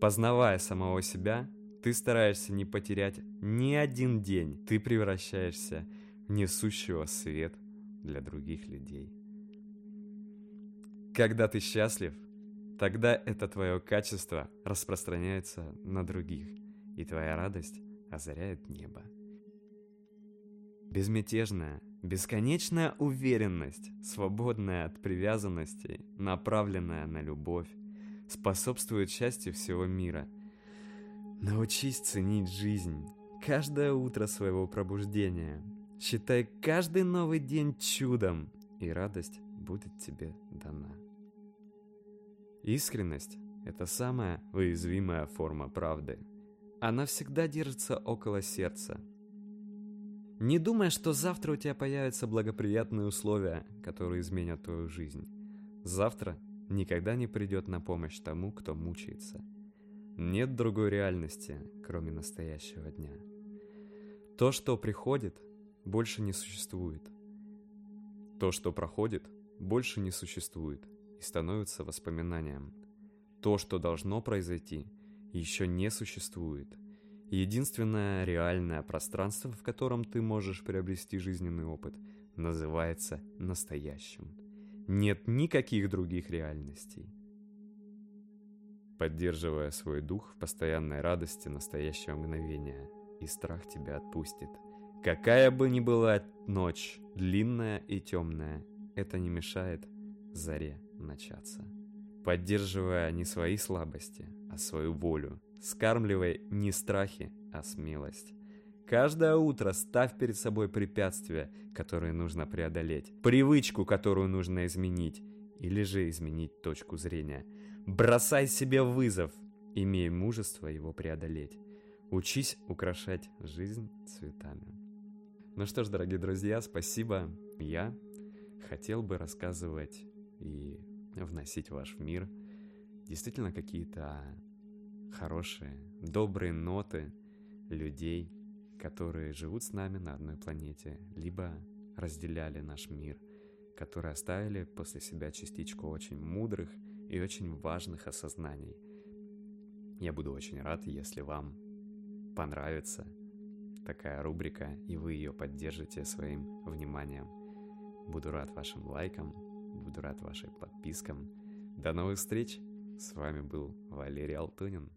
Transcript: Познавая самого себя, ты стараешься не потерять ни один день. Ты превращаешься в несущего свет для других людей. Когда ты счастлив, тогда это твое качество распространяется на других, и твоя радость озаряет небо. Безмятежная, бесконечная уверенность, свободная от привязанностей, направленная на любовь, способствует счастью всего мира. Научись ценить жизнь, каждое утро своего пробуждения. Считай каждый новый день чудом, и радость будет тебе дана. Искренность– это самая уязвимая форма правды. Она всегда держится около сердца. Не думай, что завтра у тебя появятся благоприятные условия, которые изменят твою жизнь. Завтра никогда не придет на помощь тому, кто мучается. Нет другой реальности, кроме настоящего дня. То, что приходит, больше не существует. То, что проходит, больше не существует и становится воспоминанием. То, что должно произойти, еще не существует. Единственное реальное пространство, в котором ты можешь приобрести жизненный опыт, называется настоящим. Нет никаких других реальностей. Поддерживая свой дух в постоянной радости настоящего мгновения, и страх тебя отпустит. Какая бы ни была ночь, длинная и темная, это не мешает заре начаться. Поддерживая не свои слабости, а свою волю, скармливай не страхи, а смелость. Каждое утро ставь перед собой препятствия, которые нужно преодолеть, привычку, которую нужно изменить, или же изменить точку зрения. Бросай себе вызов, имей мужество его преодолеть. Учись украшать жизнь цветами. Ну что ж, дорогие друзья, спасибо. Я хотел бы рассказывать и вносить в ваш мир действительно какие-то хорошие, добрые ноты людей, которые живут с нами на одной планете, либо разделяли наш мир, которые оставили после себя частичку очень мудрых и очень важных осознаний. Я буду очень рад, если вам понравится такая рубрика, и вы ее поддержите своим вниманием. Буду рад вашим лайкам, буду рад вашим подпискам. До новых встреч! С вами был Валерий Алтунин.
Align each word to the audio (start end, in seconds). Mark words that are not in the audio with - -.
Познавая 0.00 0.58
самого 0.58 1.00
себя, 1.00 1.48
ты 1.82 1.92
стараешься 1.92 2.52
не 2.52 2.64
потерять 2.64 3.20
ни 3.40 3.74
один 3.74 4.22
день. 4.22 4.64
Ты 4.66 4.78
превращаешься 4.78 5.86
в 6.28 6.32
несущего 6.32 7.06
свет 7.06 7.54
для 8.02 8.20
других 8.20 8.66
людей. 8.66 9.12
Когда 11.14 11.48
ты 11.48 11.60
счастлив, 11.60 12.12
тогда 12.78 13.14
это 13.14 13.48
твое 13.48 13.80
качество 13.80 14.50
распространяется 14.64 15.74
на 15.82 16.04
других, 16.04 16.48
и 16.96 17.04
твоя 17.04 17.36
радость 17.36 17.80
озаряет 18.10 18.68
небо. 18.68 19.02
Безмятежная, 20.90 21.80
бесконечная 22.02 22.94
уверенность, 22.98 23.90
свободная 24.04 24.84
от 24.84 25.00
привязанностей, 25.00 26.04
направленная 26.16 27.06
на 27.06 27.22
любовь, 27.22 27.68
способствует 28.28 29.10
счастью 29.10 29.52
всего 29.52 29.86
мира. 29.86 30.28
Научись 31.40 32.00
ценить 32.00 32.50
жизнь, 32.50 33.06
каждое 33.44 33.92
утро 33.92 34.26
своего 34.26 34.66
пробуждения. 34.66 35.62
Считай 36.00 36.48
каждый 36.62 37.04
новый 37.04 37.38
день 37.38 37.76
чудом, 37.78 38.50
и 38.80 38.90
радость 38.90 39.40
будет 39.40 39.98
тебе 39.98 40.34
дана. 40.50 40.94
Искренность– 42.62 43.38
это 43.64 43.86
самая 43.86 44.42
уязвимая 44.52 45.26
форма 45.26 45.68
правды. 45.68 46.18
Она 46.80 47.06
всегда 47.06 47.48
держится 47.48 47.96
около 47.96 48.42
сердца. 48.42 49.00
Не 50.38 50.58
думай, 50.58 50.90
что 50.90 51.12
завтра 51.12 51.52
у 51.52 51.56
тебя 51.56 51.74
появятся 51.74 52.26
благоприятные 52.26 53.06
условия, 53.06 53.64
которые 53.82 54.20
изменят 54.20 54.62
твою 54.62 54.88
жизнь. 54.88 55.26
Завтра 55.82 56.38
никогда 56.68 57.16
не 57.16 57.26
придет 57.26 57.68
на 57.68 57.80
помощь 57.80 58.18
тому, 58.20 58.52
кто 58.52 58.74
мучается. 58.74 59.44
Нет 60.16 60.56
другой 60.56 60.90
реальности, 60.90 61.60
кроме 61.84 62.10
настоящего 62.10 62.90
дня. 62.90 63.12
То, 64.38 64.52
что 64.52 64.76
приходит, 64.76 65.40
больше 65.84 66.22
не 66.22 66.32
существует. 66.32 67.02
То, 68.40 68.52
что 68.52 68.72
проходит, 68.72 69.28
больше 69.58 70.00
не 70.00 70.10
существует 70.10 70.86
и 71.18 71.22
становится 71.22 71.84
воспоминанием. 71.84 72.74
То, 73.40 73.58
что 73.58 73.78
должно 73.78 74.20
произойти, 74.20 74.86
еще 75.32 75.66
не 75.66 75.90
существует. 75.90 76.76
Единственное 77.30 78.24
реальное 78.24 78.82
пространство, 78.82 79.52
в 79.52 79.62
котором 79.62 80.04
ты 80.04 80.22
можешь 80.22 80.62
приобрести 80.62 81.18
жизненный 81.18 81.64
опыт, 81.64 81.94
называется 82.36 83.20
настоящим. 83.38 84.45
Нет 84.88 85.26
никаких 85.26 85.90
других 85.90 86.30
реальностей. 86.30 87.12
Поддерживая 88.98 89.70
свой 89.72 90.00
дух 90.00 90.32
в 90.32 90.38
постоянной 90.38 91.00
радости 91.00 91.48
настоящего 91.48 92.14
мгновения, 92.14 92.88
и 93.20 93.26
страх 93.26 93.66
тебя 93.66 93.96
отпустит. 93.96 94.48
Какая 95.02 95.50
бы 95.50 95.68
ни 95.70 95.80
была 95.80 96.22
ночь, 96.46 97.00
длинная 97.16 97.78
и 97.78 98.00
темная, 98.00 98.64
это 98.94 99.18
не 99.18 99.28
мешает 99.28 99.88
заре 100.32 100.80
начаться. 100.94 101.64
Поддерживая 102.24 103.10
не 103.10 103.24
свои 103.24 103.56
слабости, 103.56 104.28
а 104.50 104.56
свою 104.56 104.92
волю, 104.92 105.40
скармливай 105.60 106.40
не 106.50 106.70
страхи, 106.70 107.32
а 107.52 107.62
смелость. 107.62 108.35
Каждое 108.88 109.34
утро 109.36 109.72
ставь 109.72 110.16
перед 110.16 110.36
собой 110.36 110.68
препятствия, 110.68 111.50
которые 111.74 112.12
нужно 112.12 112.46
преодолеть, 112.46 113.12
привычку, 113.22 113.84
которую 113.84 114.28
нужно 114.28 114.66
изменить, 114.66 115.22
или 115.58 115.82
же 115.82 116.08
изменить 116.08 116.62
точку 116.62 116.96
зрения. 116.96 117.44
Бросай 117.86 118.46
себе 118.46 118.82
вызов, 118.82 119.32
имей 119.74 120.08
мужество 120.08 120.68
его 120.68 120.92
преодолеть. 120.92 121.58
Учись 122.10 122.56
украшать 122.68 123.28
жизнь 123.40 123.90
цветами. 124.06 124.78
Ну 125.56 125.66
что 125.66 125.82
ж, 125.82 125.88
дорогие 125.88 126.18
друзья, 126.18 126.60
спасибо. 126.60 127.28
Я 127.58 127.92
хотел 128.68 129.02
бы 129.02 129.18
рассказывать 129.18 130.04
и 130.38 130.78
вносить 131.16 131.70
в 131.70 131.74
ваш 131.74 131.98
мир 131.98 132.28
действительно 133.08 133.52
какие-то 133.52 134.22
хорошие, 135.12 135.76
добрые 136.02 136.52
ноты 136.52 137.12
людей, 137.70 138.30
которые 138.78 139.32
живут 139.32 139.62
с 139.62 139.72
нами 139.72 139.98
на 139.98 140.14
одной 140.14 140.36
планете, 140.36 141.00
либо 141.14 141.52
разделяли 141.96 142.60
наш 142.60 142.90
мир, 142.90 143.18
которые 143.76 144.12
оставили 144.12 144.64
после 144.64 145.00
себя 145.00 145.30
частичку 145.30 145.88
очень 145.88 146.20
мудрых 146.20 146.70
и 147.08 147.20
очень 147.20 147.54
важных 147.54 148.06
осознаний. 148.06 148.76
Я 149.98 150.12
буду 150.12 150.32
очень 150.32 150.60
рад, 150.60 150.86
если 150.86 151.22
вам 151.22 151.56
понравится 152.34 153.06
такая 153.86 154.22
рубрика, 154.22 154.74
и 154.88 154.96
вы 154.96 155.14
ее 155.14 155.32
поддержите 155.32 156.04
своим 156.04 156.62
вниманием. 156.64 157.26
Буду 158.08 158.30
рад 158.30 158.50
вашим 158.50 158.86
лайкам, 158.86 159.32
буду 159.84 160.00
рад 160.00 160.20
вашим 160.20 160.50
подпискам. 160.54 161.30
До 161.76 161.92
новых 161.92 162.18
встреч! 162.18 162.60
С 162.98 163.12
вами 163.12 163.42
был 163.42 163.76
Валерий 163.90 164.36
Алтунин. 164.36 164.90